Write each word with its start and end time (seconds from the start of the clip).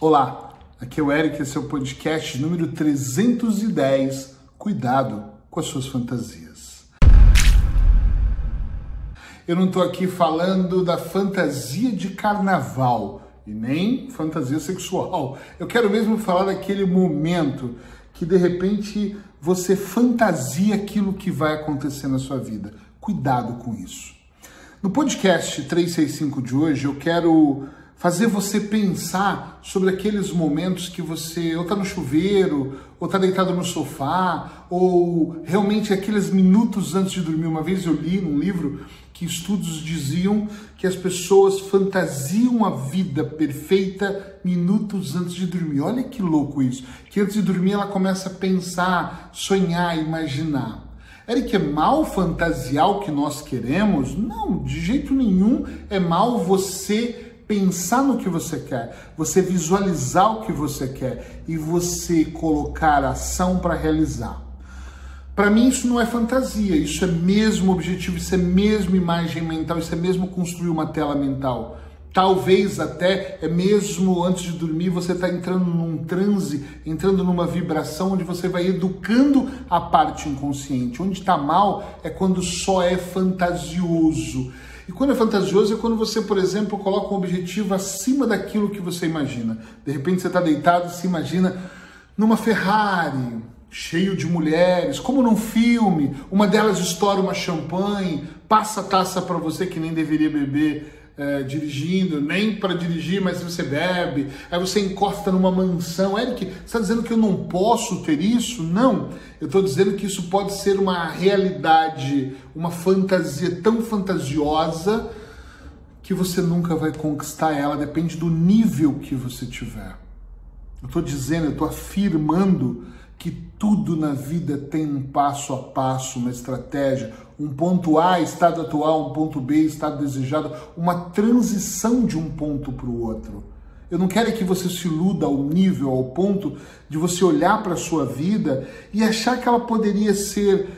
Olá, 0.00 0.54
aqui 0.80 1.00
é 1.00 1.02
o 1.02 1.10
Eric, 1.10 1.42
esse 1.42 1.56
é 1.56 1.60
o 1.60 1.64
podcast 1.64 2.40
número 2.40 2.68
310. 2.68 4.36
Cuidado 4.56 5.24
com 5.50 5.58
as 5.58 5.66
suas 5.66 5.88
fantasias. 5.88 6.84
Eu 9.48 9.56
não 9.56 9.66
estou 9.66 9.82
aqui 9.82 10.06
falando 10.06 10.84
da 10.84 10.96
fantasia 10.96 11.90
de 11.90 12.10
carnaval 12.10 13.22
e 13.44 13.50
nem 13.50 14.08
fantasia 14.08 14.60
sexual. 14.60 15.36
Eu 15.58 15.66
quero 15.66 15.90
mesmo 15.90 16.16
falar 16.16 16.44
daquele 16.44 16.86
momento 16.86 17.74
que 18.14 18.24
de 18.24 18.36
repente 18.36 19.16
você 19.40 19.74
fantasia 19.74 20.76
aquilo 20.76 21.12
que 21.12 21.32
vai 21.32 21.54
acontecer 21.54 22.06
na 22.06 22.20
sua 22.20 22.38
vida. 22.38 22.72
Cuidado 23.00 23.54
com 23.54 23.74
isso. 23.74 24.14
No 24.80 24.90
podcast 24.90 25.60
365 25.64 26.40
de 26.40 26.54
hoje, 26.54 26.84
eu 26.84 26.94
quero 26.94 27.66
fazer 27.98 28.28
você 28.28 28.60
pensar 28.60 29.58
sobre 29.60 29.90
aqueles 29.90 30.30
momentos 30.30 30.88
que 30.88 31.02
você 31.02 31.56
ou 31.56 31.62
está 31.62 31.74
no 31.74 31.84
chuveiro, 31.84 32.78
ou 32.98 33.06
está 33.06 33.18
deitado 33.18 33.52
no 33.52 33.64
sofá, 33.64 34.66
ou 34.70 35.42
realmente 35.44 35.92
aqueles 35.92 36.30
minutos 36.30 36.94
antes 36.94 37.12
de 37.12 37.22
dormir. 37.22 37.46
Uma 37.46 37.62
vez 37.62 37.84
eu 37.84 37.92
li 37.92 38.20
num 38.20 38.38
livro 38.38 38.86
que 39.12 39.24
estudos 39.24 39.82
diziam 39.82 40.46
que 40.76 40.86
as 40.86 40.94
pessoas 40.94 41.58
fantasiam 41.58 42.64
a 42.64 42.70
vida 42.70 43.24
perfeita 43.24 44.38
minutos 44.44 45.16
antes 45.16 45.34
de 45.34 45.46
dormir. 45.46 45.80
Olha 45.80 46.04
que 46.04 46.22
louco 46.22 46.62
isso. 46.62 46.84
Que 47.10 47.20
antes 47.20 47.34
de 47.34 47.42
dormir 47.42 47.72
ela 47.72 47.88
começa 47.88 48.28
a 48.28 48.32
pensar, 48.32 49.30
sonhar, 49.32 49.98
imaginar. 49.98 50.84
Eric, 51.28 51.56
é 51.56 51.58
mal 51.58 52.06
fantasiar 52.06 52.88
o 52.88 53.00
que 53.00 53.10
nós 53.10 53.42
queremos? 53.42 54.16
Não, 54.16 54.62
de 54.62 54.80
jeito 54.80 55.12
nenhum 55.12 55.64
é 55.90 55.98
mal 55.98 56.38
você 56.38 57.27
pensar 57.48 58.02
no 58.02 58.18
que 58.18 58.28
você 58.28 58.58
quer, 58.58 59.12
você 59.16 59.40
visualizar 59.40 60.30
o 60.36 60.42
que 60.42 60.52
você 60.52 60.86
quer 60.86 61.42
e 61.48 61.56
você 61.56 62.26
colocar 62.26 63.02
ação 63.02 63.58
para 63.58 63.74
realizar. 63.74 64.42
Para 65.34 65.50
mim 65.50 65.68
isso 65.68 65.86
não 65.86 66.00
é 66.00 66.04
fantasia, 66.04 66.76
isso 66.76 67.04
é 67.04 67.08
mesmo 67.08 67.72
objetivo, 67.72 68.18
isso 68.18 68.34
é 68.34 68.38
mesmo 68.38 68.94
imagem 68.94 69.42
mental, 69.42 69.78
isso 69.78 69.94
é 69.94 69.96
mesmo 69.96 70.28
construir 70.28 70.68
uma 70.68 70.86
tela 70.86 71.14
mental. 71.14 71.78
Talvez 72.12 72.80
até 72.80 73.38
é 73.40 73.48
mesmo 73.48 74.24
antes 74.24 74.42
de 74.42 74.52
dormir 74.52 74.90
você 74.90 75.12
está 75.12 75.28
entrando 75.28 75.64
num 75.64 75.98
transe, 75.98 76.64
entrando 76.84 77.22
numa 77.22 77.46
vibração 77.46 78.12
onde 78.12 78.24
você 78.24 78.48
vai 78.48 78.66
educando 78.66 79.48
a 79.70 79.80
parte 79.80 80.28
inconsciente. 80.28 81.00
Onde 81.00 81.20
está 81.20 81.38
mal 81.38 81.98
é 82.02 82.10
quando 82.10 82.42
só 82.42 82.82
é 82.82 82.96
fantasioso. 82.96 84.52
E 84.88 84.92
quando 84.92 85.12
é 85.12 85.14
fantasioso 85.14 85.74
é 85.74 85.76
quando 85.76 85.96
você, 85.96 86.22
por 86.22 86.38
exemplo, 86.38 86.78
coloca 86.78 87.12
um 87.12 87.18
objetivo 87.18 87.74
acima 87.74 88.26
daquilo 88.26 88.70
que 88.70 88.80
você 88.80 89.04
imagina. 89.04 89.58
De 89.84 89.92
repente 89.92 90.22
você 90.22 90.28
está 90.28 90.40
deitado 90.40 90.88
e 90.88 90.94
se 90.94 91.06
imagina 91.06 91.60
numa 92.16 92.38
Ferrari, 92.38 93.36
cheio 93.70 94.16
de 94.16 94.26
mulheres, 94.26 94.98
como 94.98 95.22
num 95.22 95.36
filme. 95.36 96.16
Uma 96.30 96.46
delas 96.46 96.78
estoura 96.78 97.20
uma 97.20 97.34
champanhe, 97.34 98.24
passa 98.48 98.80
a 98.80 98.84
taça 98.84 99.20
para 99.20 99.36
você 99.36 99.66
que 99.66 99.78
nem 99.78 99.92
deveria 99.92 100.30
beber 100.30 100.97
é, 101.18 101.42
dirigindo, 101.42 102.20
nem 102.20 102.54
para 102.54 102.74
dirigir, 102.74 103.20
mas 103.20 103.42
você 103.42 103.64
bebe, 103.64 104.28
aí 104.48 104.58
você 104.58 104.78
encosta 104.78 105.32
numa 105.32 105.50
mansão. 105.50 106.16
Eric, 106.16 106.44
você 106.44 106.52
está 106.64 106.78
dizendo 106.78 107.02
que 107.02 107.12
eu 107.12 107.16
não 107.16 107.44
posso 107.44 108.02
ter 108.02 108.20
isso? 108.20 108.62
Não, 108.62 109.10
eu 109.40 109.46
estou 109.46 109.60
dizendo 109.60 109.94
que 109.94 110.06
isso 110.06 110.24
pode 110.24 110.52
ser 110.52 110.78
uma 110.78 111.08
realidade, 111.08 112.36
uma 112.54 112.70
fantasia 112.70 113.60
tão 113.60 113.82
fantasiosa 113.82 115.10
que 116.02 116.14
você 116.14 116.40
nunca 116.40 116.76
vai 116.76 116.92
conquistar 116.92 117.52
ela, 117.52 117.76
depende 117.76 118.16
do 118.16 118.30
nível 118.30 118.94
que 118.94 119.14
você 119.14 119.44
tiver. 119.44 119.98
Eu 120.80 120.86
estou 120.86 121.02
dizendo, 121.02 121.46
eu 121.46 121.52
estou 121.52 121.66
afirmando 121.66 122.86
que 123.18 123.30
tudo 123.30 123.96
na 123.96 124.12
vida 124.12 124.56
tem 124.56 124.86
um 124.86 125.02
passo 125.02 125.52
a 125.52 125.58
passo, 125.58 126.20
uma 126.20 126.30
estratégia, 126.30 127.12
um 127.38 127.48
ponto 127.48 127.98
A, 127.98 128.20
estado 128.20 128.60
atual, 128.60 129.10
um 129.10 129.12
ponto 129.12 129.40
B, 129.40 129.56
estado 129.56 129.98
desejado, 129.98 130.52
uma 130.76 131.10
transição 131.10 132.06
de 132.06 132.16
um 132.16 132.30
ponto 132.30 132.72
para 132.72 132.86
o 132.86 133.02
outro. 133.02 133.42
Eu 133.90 133.98
não 133.98 134.06
quero 134.06 134.32
que 134.32 134.44
você 134.44 134.68
se 134.68 134.86
iluda 134.86 135.26
ao 135.26 135.42
nível, 135.42 135.90
ao 135.90 136.04
ponto 136.04 136.58
de 136.88 136.96
você 136.96 137.24
olhar 137.24 137.62
para 137.62 137.72
a 137.72 137.76
sua 137.76 138.06
vida 138.06 138.68
e 138.92 139.02
achar 139.02 139.40
que 139.40 139.48
ela 139.48 139.60
poderia 139.60 140.14
ser 140.14 140.68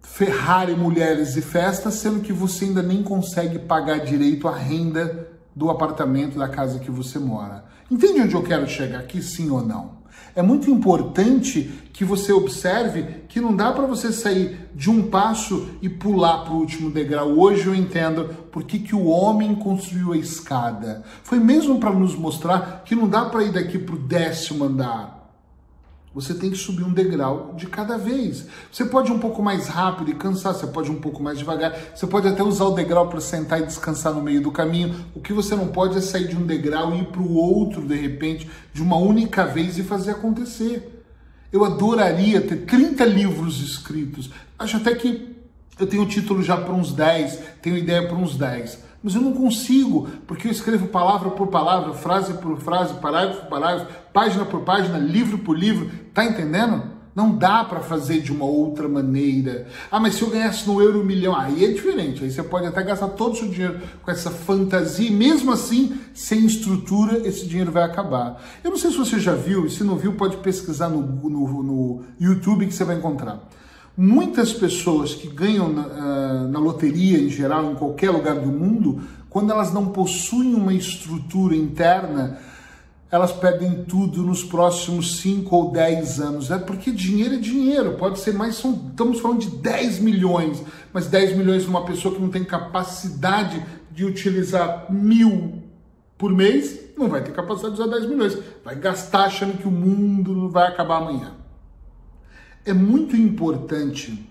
Ferrari, 0.00 0.74
mulheres 0.74 1.36
e 1.36 1.42
festas, 1.42 1.94
sendo 1.94 2.20
que 2.20 2.32
você 2.32 2.66
ainda 2.66 2.82
nem 2.82 3.02
consegue 3.02 3.58
pagar 3.58 3.98
direito 3.98 4.48
a 4.48 4.56
renda 4.56 5.28
do 5.54 5.68
apartamento, 5.68 6.38
da 6.38 6.48
casa 6.48 6.78
que 6.78 6.90
você 6.90 7.18
mora. 7.18 7.64
Entende 7.90 8.20
onde 8.20 8.34
eu 8.34 8.42
quero 8.42 8.66
chegar 8.66 9.00
aqui, 9.00 9.20
sim 9.20 9.50
ou 9.50 9.60
não? 9.60 9.95
É 10.34 10.42
muito 10.42 10.70
importante 10.70 11.70
que 11.92 12.04
você 12.04 12.30
observe 12.30 13.24
que 13.26 13.40
não 13.40 13.56
dá 13.56 13.72
para 13.72 13.86
você 13.86 14.12
sair 14.12 14.68
de 14.74 14.90
um 14.90 15.08
passo 15.08 15.70
e 15.80 15.88
pular 15.88 16.44
para 16.44 16.52
o 16.52 16.58
último 16.58 16.90
degrau. 16.90 17.38
Hoje 17.38 17.66
eu 17.66 17.74
entendo 17.74 18.24
por 18.52 18.64
que, 18.64 18.78
que 18.78 18.94
o 18.94 19.06
homem 19.06 19.54
construiu 19.54 20.12
a 20.12 20.16
escada. 20.18 21.02
Foi 21.22 21.38
mesmo 21.38 21.80
para 21.80 21.90
nos 21.90 22.14
mostrar 22.14 22.82
que 22.84 22.94
não 22.94 23.08
dá 23.08 23.24
para 23.24 23.44
ir 23.44 23.52
daqui 23.52 23.78
para 23.78 23.94
o 23.94 23.98
décimo 23.98 24.64
andar. 24.64 25.15
Você 26.16 26.32
tem 26.32 26.50
que 26.50 26.56
subir 26.56 26.82
um 26.82 26.94
degrau 26.94 27.52
de 27.54 27.66
cada 27.66 27.98
vez. 27.98 28.46
Você 28.72 28.86
pode 28.86 29.10
ir 29.10 29.14
um 29.14 29.18
pouco 29.18 29.42
mais 29.42 29.68
rápido 29.68 30.10
e 30.10 30.14
cansar, 30.14 30.54
você 30.54 30.66
pode 30.66 30.88
ir 30.88 30.92
um 30.92 30.98
pouco 30.98 31.22
mais 31.22 31.38
devagar, 31.38 31.78
você 31.94 32.06
pode 32.06 32.26
até 32.26 32.42
usar 32.42 32.64
o 32.64 32.70
degrau 32.70 33.06
para 33.06 33.20
sentar 33.20 33.60
e 33.60 33.66
descansar 33.66 34.14
no 34.14 34.22
meio 34.22 34.40
do 34.40 34.50
caminho. 34.50 34.94
O 35.14 35.20
que 35.20 35.34
você 35.34 35.54
não 35.54 35.68
pode 35.68 35.98
é 35.98 36.00
sair 36.00 36.26
de 36.26 36.34
um 36.34 36.46
degrau 36.46 36.94
e 36.94 37.00
ir 37.00 37.04
para 37.08 37.20
o 37.20 37.34
outro 37.34 37.86
de 37.86 37.94
repente, 37.94 38.50
de 38.72 38.80
uma 38.80 38.96
única 38.96 39.44
vez 39.44 39.76
e 39.76 39.82
fazer 39.82 40.12
acontecer. 40.12 41.04
Eu 41.52 41.66
adoraria 41.66 42.40
ter 42.40 42.64
30 42.64 43.04
livros 43.04 43.60
escritos. 43.60 44.30
Acho 44.58 44.78
até 44.78 44.94
que 44.94 45.36
eu 45.78 45.86
tenho 45.86 46.06
título 46.06 46.42
já 46.42 46.56
para 46.56 46.72
uns 46.72 46.94
10, 46.94 47.40
tenho 47.60 47.76
ideia 47.76 48.08
para 48.08 48.16
uns 48.16 48.36
10 48.36 48.85
mas 49.06 49.14
eu 49.14 49.22
não 49.22 49.32
consigo, 49.32 50.08
porque 50.26 50.48
eu 50.48 50.50
escrevo 50.50 50.88
palavra 50.88 51.30
por 51.30 51.46
palavra, 51.46 51.94
frase 51.94 52.32
por 52.38 52.58
frase, 52.58 52.94
parágrafo 52.94 53.42
por 53.42 53.50
parágrafo, 53.50 53.92
página 54.12 54.44
por 54.44 54.62
página, 54.62 54.98
livro 54.98 55.38
por 55.38 55.56
livro. 55.56 55.88
Tá 56.12 56.24
entendendo? 56.24 56.90
Não 57.14 57.38
dá 57.38 57.62
para 57.62 57.78
fazer 57.78 58.20
de 58.20 58.32
uma 58.32 58.46
outra 58.46 58.88
maneira. 58.88 59.68
Ah, 59.92 60.00
mas 60.00 60.16
se 60.16 60.22
eu 60.22 60.30
ganhasse 60.30 60.66
no 60.66 60.82
euro 60.82 61.02
um 61.02 61.04
milhão, 61.04 61.36
aí 61.36 61.64
é 61.64 61.68
diferente. 61.68 62.24
Aí 62.24 62.32
você 62.32 62.42
pode 62.42 62.66
até 62.66 62.82
gastar 62.82 63.06
todo 63.10 63.34
o 63.34 63.36
seu 63.36 63.46
dinheiro 63.46 63.80
com 64.02 64.10
essa 64.10 64.28
fantasia, 64.28 65.06
e 65.08 65.12
mesmo 65.12 65.52
assim, 65.52 65.96
sem 66.12 66.44
estrutura, 66.44 67.18
esse 67.28 67.46
dinheiro 67.46 67.70
vai 67.70 67.84
acabar. 67.84 68.42
Eu 68.64 68.72
não 68.72 68.76
sei 68.76 68.90
se 68.90 68.98
você 68.98 69.20
já 69.20 69.36
viu, 69.36 69.70
se 69.70 69.84
não 69.84 69.96
viu, 69.96 70.14
pode 70.14 70.38
pesquisar 70.38 70.88
no, 70.88 71.00
no, 71.00 71.62
no 71.62 72.02
YouTube 72.18 72.66
que 72.66 72.74
você 72.74 72.82
vai 72.82 72.96
encontrar. 72.96 73.48
Muitas 73.96 74.52
pessoas 74.52 75.14
que 75.14 75.26
ganham 75.26 75.72
na, 75.72 75.86
uh, 75.86 76.48
na 76.48 76.58
loteria 76.58 77.18
em 77.18 77.30
geral, 77.30 77.72
em 77.72 77.74
qualquer 77.74 78.10
lugar 78.10 78.34
do 78.34 78.52
mundo, 78.52 79.00
quando 79.30 79.50
elas 79.50 79.72
não 79.72 79.86
possuem 79.86 80.54
uma 80.54 80.74
estrutura 80.74 81.56
interna, 81.56 82.38
elas 83.10 83.32
perdem 83.32 83.84
tudo 83.84 84.22
nos 84.22 84.44
próximos 84.44 85.16
5 85.20 85.56
ou 85.56 85.72
10 85.72 86.20
anos. 86.20 86.50
É 86.50 86.58
porque 86.58 86.92
dinheiro 86.92 87.36
é 87.36 87.38
dinheiro, 87.38 87.94
pode 87.94 88.18
ser 88.18 88.34
mais, 88.34 88.56
são, 88.56 88.88
estamos 88.90 89.18
falando 89.18 89.40
de 89.40 89.50
10 89.50 90.00
milhões, 90.00 90.62
mas 90.92 91.06
10 91.06 91.34
milhões 91.34 91.62
de 91.62 91.68
uma 91.70 91.86
pessoa 91.86 92.14
que 92.14 92.20
não 92.20 92.28
tem 92.28 92.44
capacidade 92.44 93.64
de 93.90 94.04
utilizar 94.04 94.92
mil 94.92 95.62
por 96.18 96.32
mês, 96.32 96.78
não 96.98 97.08
vai 97.08 97.24
ter 97.24 97.32
capacidade 97.32 97.76
de 97.76 97.80
usar 97.80 97.90
10 97.90 98.10
milhões. 98.10 98.38
Vai 98.62 98.76
gastar 98.76 99.24
achando 99.24 99.56
que 99.56 99.66
o 99.66 99.70
mundo 99.70 100.34
não 100.34 100.50
vai 100.50 100.68
acabar 100.68 100.98
amanhã 100.98 101.45
é 102.66 102.74
muito 102.74 103.16
importante, 103.16 104.28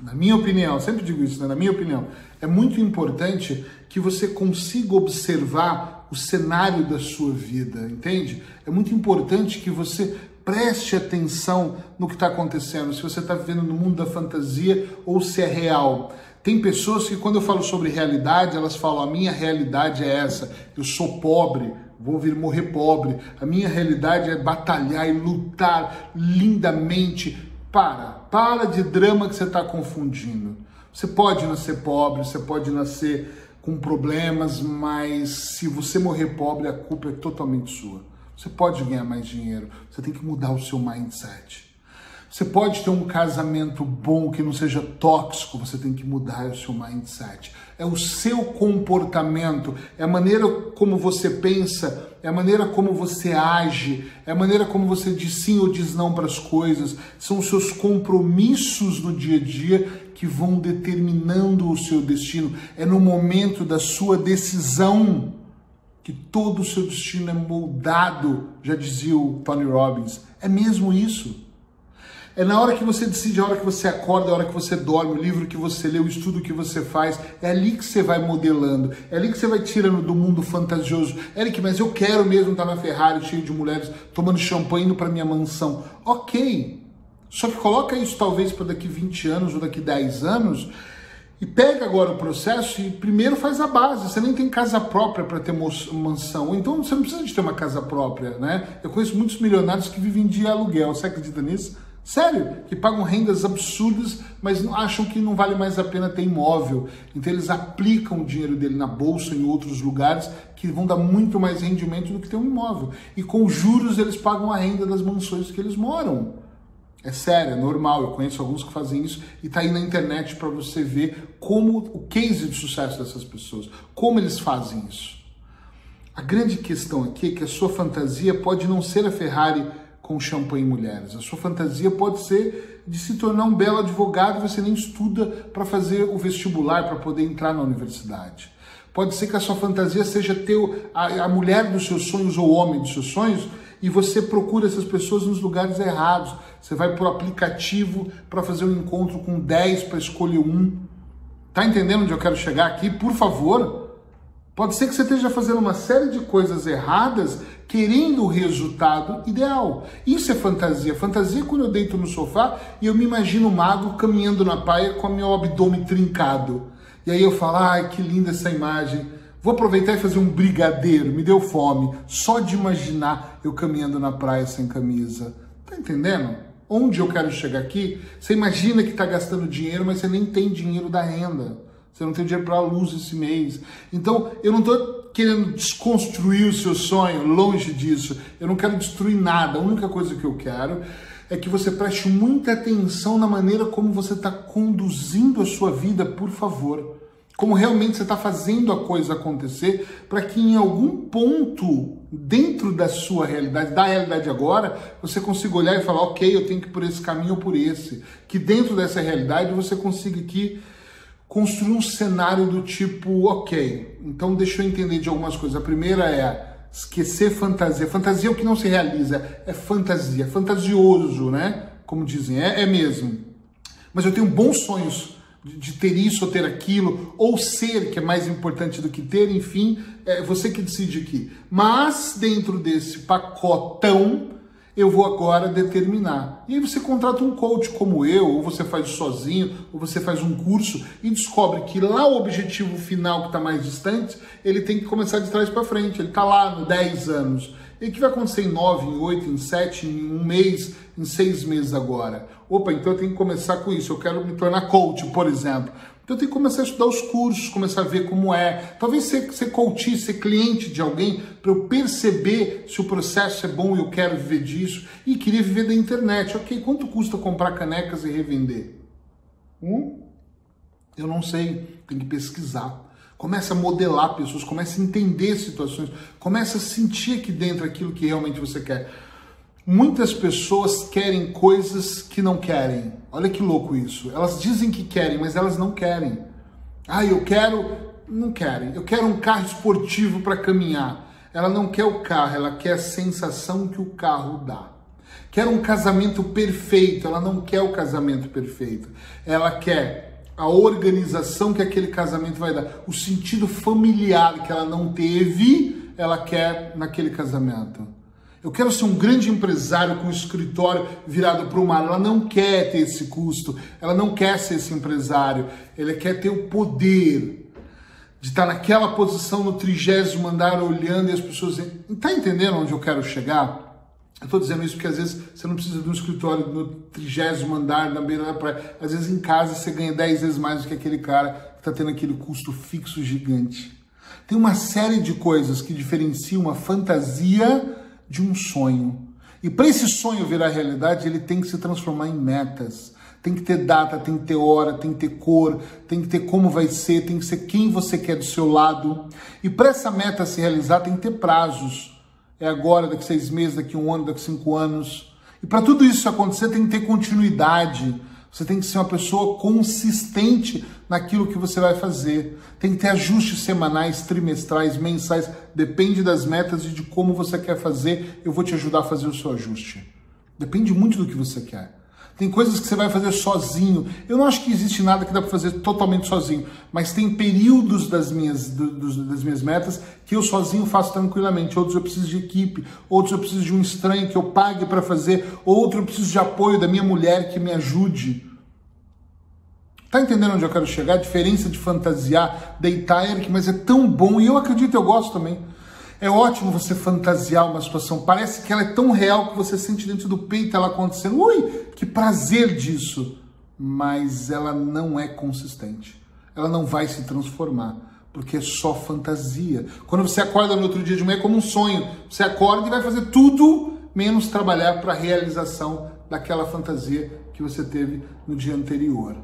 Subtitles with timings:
[0.00, 1.48] na minha opinião, sempre digo isso, né?
[1.48, 2.06] na minha opinião,
[2.40, 8.42] é muito importante que você consiga observar o cenário da sua vida, entende?
[8.66, 13.62] É muito importante que você preste atenção no que está acontecendo, se você está vivendo
[13.62, 16.12] no mundo da fantasia ou se é real.
[16.42, 20.50] Tem pessoas que, quando eu falo sobre realidade, elas falam: a minha realidade é essa,
[20.76, 23.18] eu sou pobre, vou vir morrer pobre.
[23.40, 27.48] A minha realidade é batalhar e lutar lindamente.
[27.70, 30.56] Para, para de drama que você está confundindo.
[30.92, 33.30] Você pode nascer pobre, você pode nascer
[33.62, 38.02] com problemas, mas se você morrer pobre, a culpa é totalmente sua.
[38.36, 41.69] Você pode ganhar mais dinheiro, você tem que mudar o seu mindset.
[42.30, 46.56] Você pode ter um casamento bom que não seja tóxico, você tem que mudar o
[46.56, 47.52] seu mindset.
[47.76, 53.32] É o seu comportamento, é a maneira como você pensa é a maneira como você
[53.32, 57.38] age, é a maneira como você diz sim ou diz não para as coisas, são
[57.38, 62.54] os seus compromissos no dia a dia que vão determinando o seu destino.
[62.76, 65.32] É no momento da sua decisão
[66.04, 70.20] que todo o seu destino é moldado, já dizia o Tony Robbins.
[70.42, 71.48] É mesmo isso.
[72.36, 74.76] É na hora que você decide, a hora que você acorda, a hora que você
[74.76, 78.02] dorme, o livro que você lê, o estudo que você faz, é ali que você
[78.02, 81.16] vai modelando, é ali que você vai tirando do mundo fantasioso.
[81.36, 85.08] Eric, mas eu quero mesmo estar na Ferrari cheio de mulheres, tomando champanhe indo para
[85.08, 85.84] minha mansão.
[86.04, 86.80] Ok,
[87.28, 90.68] só que coloca isso talvez para daqui 20 anos ou daqui 10 anos
[91.40, 94.08] e pega agora o processo e primeiro faz a base.
[94.08, 96.54] Você nem tem casa própria para ter mansão.
[96.54, 98.80] Então você não precisa de ter uma casa própria, né?
[98.84, 100.94] Eu conheço muitos milionários que vivem de aluguel.
[100.94, 101.78] Você acredita nisso?
[102.02, 106.88] Sério, que pagam rendas absurdas, mas acham que não vale mais a pena ter imóvel.
[107.14, 111.38] Então eles aplicam o dinheiro dele na bolsa em outros lugares que vão dar muito
[111.38, 112.90] mais rendimento do que ter um imóvel.
[113.16, 116.34] E com juros eles pagam a renda das mansões que eles moram.
[117.02, 118.02] É sério, é normal.
[118.02, 121.78] Eu conheço alguns que fazem isso e tá aí na internet para você ver como
[121.78, 125.20] o case de sucesso dessas pessoas, como eles fazem isso.
[126.14, 129.64] A grande questão aqui é que a sua fantasia pode não ser a Ferrari
[130.10, 131.14] com champanhe mulheres.
[131.14, 135.24] A sua fantasia pode ser de se tornar um belo advogado e você nem estuda
[135.24, 138.50] para fazer o vestibular, para poder entrar na universidade.
[138.92, 142.48] Pode ser que a sua fantasia seja ter a, a mulher dos seus sonhos ou
[142.48, 143.46] o homem dos seus sonhos
[143.80, 146.34] e você procura essas pessoas nos lugares errados.
[146.60, 150.76] Você vai por aplicativo para fazer um encontro com 10 para escolher um.
[151.54, 152.90] Tá entendendo onde eu quero chegar aqui?
[152.90, 153.79] Por favor.
[154.60, 159.86] Pode ser que você esteja fazendo uma série de coisas erradas querendo o resultado ideal.
[160.06, 160.94] Isso é fantasia.
[160.94, 164.58] Fantasia é quando eu deito no sofá e eu me imagino o mago caminhando na
[164.58, 166.64] praia com o meu abdômen trincado.
[167.06, 169.06] E aí eu falo, ai, que linda essa imagem.
[169.40, 174.12] Vou aproveitar e fazer um brigadeiro, me deu fome, só de imaginar eu caminhando na
[174.12, 175.34] praia sem camisa.
[175.64, 176.36] Tá entendendo?
[176.68, 177.98] Onde eu quero chegar aqui?
[178.20, 181.69] Você imagina que está gastando dinheiro, mas você nem tem dinheiro da renda.
[181.92, 183.60] Você não tem dinheiro para a luz esse mês.
[183.92, 188.18] Então, eu não estou querendo desconstruir o seu sonho, longe disso.
[188.38, 189.58] Eu não quero destruir nada.
[189.58, 190.82] A única coisa que eu quero
[191.28, 196.04] é que você preste muita atenção na maneira como você está conduzindo a sua vida,
[196.04, 196.96] por favor.
[197.36, 202.88] Como realmente você está fazendo a coisa acontecer, para que em algum ponto dentro da
[202.88, 206.70] sua realidade, da realidade agora, você consiga olhar e falar, ok, eu tenho que ir
[206.70, 208.02] por esse caminho ou por esse.
[208.28, 210.60] Que dentro dessa realidade você consiga aqui
[211.30, 215.56] construir um cenário do tipo, ok, então deixa eu entender de algumas coisas.
[215.56, 217.86] A primeira é esquecer fantasia.
[217.86, 221.68] Fantasia é o que não se realiza, é fantasia, fantasioso, né?
[221.86, 223.20] Como dizem, é, é mesmo.
[223.94, 228.02] Mas eu tenho bons sonhos de, ter isso ou ter aquilo, ou ser, que é
[228.02, 231.30] mais importante do que ter, enfim, é você que decide aqui.
[231.48, 234.30] Mas dentro desse pacotão,
[234.80, 236.44] eu vou agora determinar.
[236.48, 240.22] E aí você contrata um coach como eu, ou você faz sozinho, ou você faz
[240.22, 244.78] um curso e descobre que lá o objetivo final que está mais distante, ele tem
[244.78, 246.00] que começar de trás para frente.
[246.00, 247.54] Ele está lá no 10 anos.
[247.80, 251.04] E o que vai acontecer em 9, em 8, em 7, em um mês, em
[251.04, 252.28] seis meses agora?
[252.48, 253.92] Opa, então eu tenho que começar com isso.
[253.92, 255.72] Eu quero me tornar coach, por exemplo.
[256.10, 258.74] Então tem que começar a estudar os cursos, começar a ver como é.
[258.80, 263.48] Talvez ser, ser coach, ser cliente de alguém, para eu perceber se o processo é
[263.48, 264.88] bom e eu quero viver disso.
[265.06, 266.36] E queria viver da internet.
[266.36, 268.74] Ok, quanto custa comprar canecas e revender?
[269.62, 270.00] Hum?
[270.96, 272.92] Eu não sei, tem que pesquisar.
[273.16, 278.06] Começa a modelar pessoas, começa a entender situações, começa a sentir aqui dentro aquilo que
[278.06, 278.90] realmente você quer.
[279.66, 282.92] Muitas pessoas querem coisas que não querem.
[283.12, 284.10] Olha que louco isso.
[284.10, 286.18] Elas dizem que querem, mas elas não querem.
[286.88, 287.90] Ah, eu quero.
[288.08, 288.74] Não querem.
[288.74, 291.08] Eu quero um carro esportivo para caminhar.
[291.32, 294.70] Ela não quer o carro, ela quer a sensação que o carro dá.
[295.30, 298.88] Quer um casamento perfeito, ela não quer o casamento perfeito.
[299.24, 304.92] Ela quer a organização que aquele casamento vai dar, o sentido familiar que ela não
[304.92, 307.86] teve, ela quer naquele casamento.
[308.42, 311.84] Eu quero ser um grande empresário com um escritório virado para o mar.
[311.84, 316.30] Ela não quer ter esse custo, ela não quer ser esse empresário, ela quer ter
[316.30, 317.52] o poder
[318.18, 322.72] de estar naquela posição no trigésimo andar olhando e as pessoas dizem, está entendendo onde
[322.72, 323.68] eu quero chegar?
[324.20, 327.54] Eu estou dizendo isso porque às vezes você não precisa de um escritório no trigésimo
[327.54, 328.76] andar na beira da praia.
[328.80, 331.72] Às vezes em casa você ganha dez vezes mais do que aquele cara que está
[331.72, 333.78] tendo aquele custo fixo gigante.
[334.26, 337.79] Tem uma série de coisas que diferenciam uma fantasia
[338.10, 339.08] de um sonho.
[339.40, 342.92] E para esse sonho virar realidade, ele tem que se transformar em metas.
[343.22, 346.20] Tem que ter data, tem que ter hora, tem que ter cor, tem que ter
[346.20, 349.06] como vai ser, tem que ser quem você quer do seu lado.
[349.42, 351.98] E para essa meta se realizar, tem que ter prazos.
[352.38, 355.14] É agora, daqui seis meses, daqui um ano, daqui cinco anos.
[355.42, 358.00] E para tudo isso acontecer, tem que ter continuidade.
[358.30, 362.38] Você tem que ser uma pessoa consistente naquilo que você vai fazer.
[362.60, 365.28] Tem que ter ajustes semanais, trimestrais, mensais.
[365.54, 368.20] Depende das metas e de como você quer fazer.
[368.24, 369.92] Eu vou te ajudar a fazer o seu ajuste.
[370.38, 371.79] Depende muito do que você quer.
[372.20, 373.86] Tem coisas que você vai fazer sozinho.
[374.06, 377.88] Eu não acho que existe nada que dá para fazer totalmente sozinho, mas tem períodos
[377.88, 378.72] das minhas, do,
[379.04, 381.58] das minhas metas que eu sozinho faço tranquilamente.
[381.58, 384.82] Outros eu preciso de equipe, outros eu preciso de um estranho que eu pague para
[384.82, 388.26] fazer, outro eu preciso de apoio da minha mulher que me ajude.
[389.90, 390.96] Tá entendendo onde eu quero chegar?
[390.96, 395.14] A diferença de fantasiar, deitar, Eric, mas é tão bom e eu acredito, eu gosto
[395.14, 395.38] também.
[396.00, 398.02] É ótimo você fantasiar uma situação.
[398.02, 401.20] Parece que ela é tão real que você sente dentro do peito ela acontecendo.
[401.20, 403.18] Ui, que prazer disso!
[403.58, 406.00] Mas ela não é consistente.
[406.34, 407.76] Ela não vai se transformar,
[408.14, 409.66] porque é só fantasia.
[409.86, 411.86] Quando você acorda no outro dia de manhã é como um sonho.
[412.08, 417.62] Você acorda e vai fazer tudo menos trabalhar para a realização daquela fantasia que você
[417.62, 419.16] teve no dia anterior.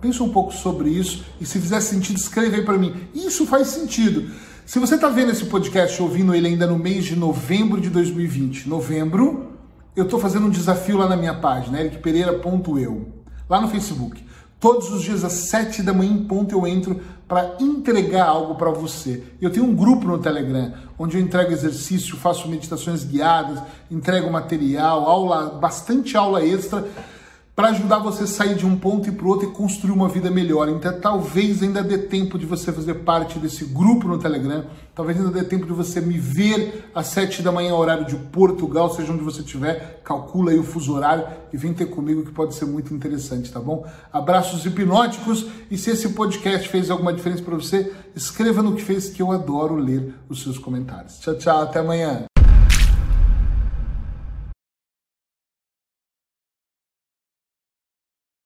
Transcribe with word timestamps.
Pensa 0.00 0.24
um 0.24 0.30
pouco 0.30 0.52
sobre 0.52 0.90
isso 0.90 1.24
e 1.40 1.46
se 1.46 1.60
fizer 1.60 1.80
sentido, 1.80 2.16
escreve 2.16 2.56
aí 2.56 2.64
para 2.64 2.76
mim. 2.76 3.08
Isso 3.14 3.46
faz 3.46 3.68
sentido. 3.68 4.30
Se 4.66 4.80
você 4.80 4.96
está 4.96 5.08
vendo 5.08 5.30
esse 5.30 5.44
podcast, 5.44 6.02
ouvindo 6.02 6.34
ele 6.34 6.48
ainda 6.48 6.66
no 6.66 6.76
mês 6.76 7.04
de 7.04 7.14
novembro 7.14 7.80
de 7.80 7.88
2020, 7.88 8.68
novembro, 8.68 9.52
eu 9.94 10.02
estou 10.02 10.18
fazendo 10.18 10.46
um 10.46 10.50
desafio 10.50 10.98
lá 10.98 11.08
na 11.08 11.16
minha 11.16 11.34
página, 11.34 11.80
ericpereira.eu, 11.80 13.06
lá 13.48 13.60
no 13.60 13.68
Facebook. 13.68 14.26
Todos 14.58 14.90
os 14.90 15.04
dias 15.04 15.22
às 15.22 15.50
7 15.50 15.84
da 15.84 15.92
manhã 15.92 16.10
em 16.10 16.24
ponto 16.24 16.52
eu 16.52 16.66
entro 16.66 17.00
para 17.28 17.54
entregar 17.60 18.26
algo 18.26 18.56
para 18.56 18.72
você. 18.72 19.22
Eu 19.40 19.50
tenho 19.52 19.66
um 19.66 19.74
grupo 19.76 20.04
no 20.08 20.18
Telegram 20.18 20.74
onde 20.98 21.16
eu 21.16 21.22
entrego 21.22 21.52
exercício, 21.52 22.16
faço 22.16 22.48
meditações 22.48 23.04
guiadas, 23.04 23.62
entrego 23.88 24.28
material, 24.32 25.04
aula, 25.04 25.60
bastante 25.60 26.16
aula 26.16 26.44
extra 26.44 26.84
para 27.56 27.68
ajudar 27.68 28.00
você 28.00 28.24
a 28.24 28.26
sair 28.26 28.54
de 28.54 28.66
um 28.66 28.76
ponto 28.76 29.08
e 29.08 29.12
para 29.12 29.24
o 29.24 29.30
outro 29.30 29.48
e 29.48 29.52
construir 29.52 29.90
uma 29.90 30.10
vida 30.10 30.30
melhor. 30.30 30.68
Então, 30.68 31.00
talvez 31.00 31.62
ainda 31.62 31.82
dê 31.82 31.96
tempo 31.96 32.38
de 32.38 32.44
você 32.44 32.70
fazer 32.70 32.96
parte 32.96 33.38
desse 33.38 33.64
grupo 33.64 34.06
no 34.06 34.18
Telegram. 34.18 34.66
Talvez 34.94 35.18
ainda 35.18 35.30
dê 35.30 35.42
tempo 35.42 35.64
de 35.64 35.72
você 35.72 35.98
me 36.02 36.18
ver 36.18 36.90
às 36.94 37.06
sete 37.06 37.40
da 37.40 37.50
manhã, 37.50 37.74
horário 37.74 38.04
de 38.04 38.14
Portugal, 38.14 38.94
seja 38.94 39.10
onde 39.10 39.24
você 39.24 39.40
estiver. 39.40 40.02
Calcula 40.04 40.50
aí 40.50 40.58
o 40.58 40.62
fuso 40.62 40.92
horário 40.92 41.26
e 41.50 41.56
vem 41.56 41.72
ter 41.72 41.86
comigo 41.86 42.26
que 42.26 42.30
pode 42.30 42.54
ser 42.54 42.66
muito 42.66 42.92
interessante, 42.92 43.50
tá 43.50 43.58
bom? 43.58 43.86
Abraços 44.12 44.66
hipnóticos 44.66 45.46
e 45.70 45.78
se 45.78 45.90
esse 45.90 46.10
podcast 46.10 46.68
fez 46.68 46.90
alguma 46.90 47.14
diferença 47.14 47.42
para 47.42 47.54
você, 47.54 47.90
escreva 48.14 48.62
no 48.62 48.74
que 48.74 48.82
fez 48.82 49.08
que 49.08 49.22
eu 49.22 49.32
adoro 49.32 49.76
ler 49.76 50.14
os 50.28 50.42
seus 50.42 50.58
comentários. 50.58 51.18
Tchau, 51.20 51.34
tchau, 51.36 51.62
até 51.62 51.78
amanhã. 51.78 52.26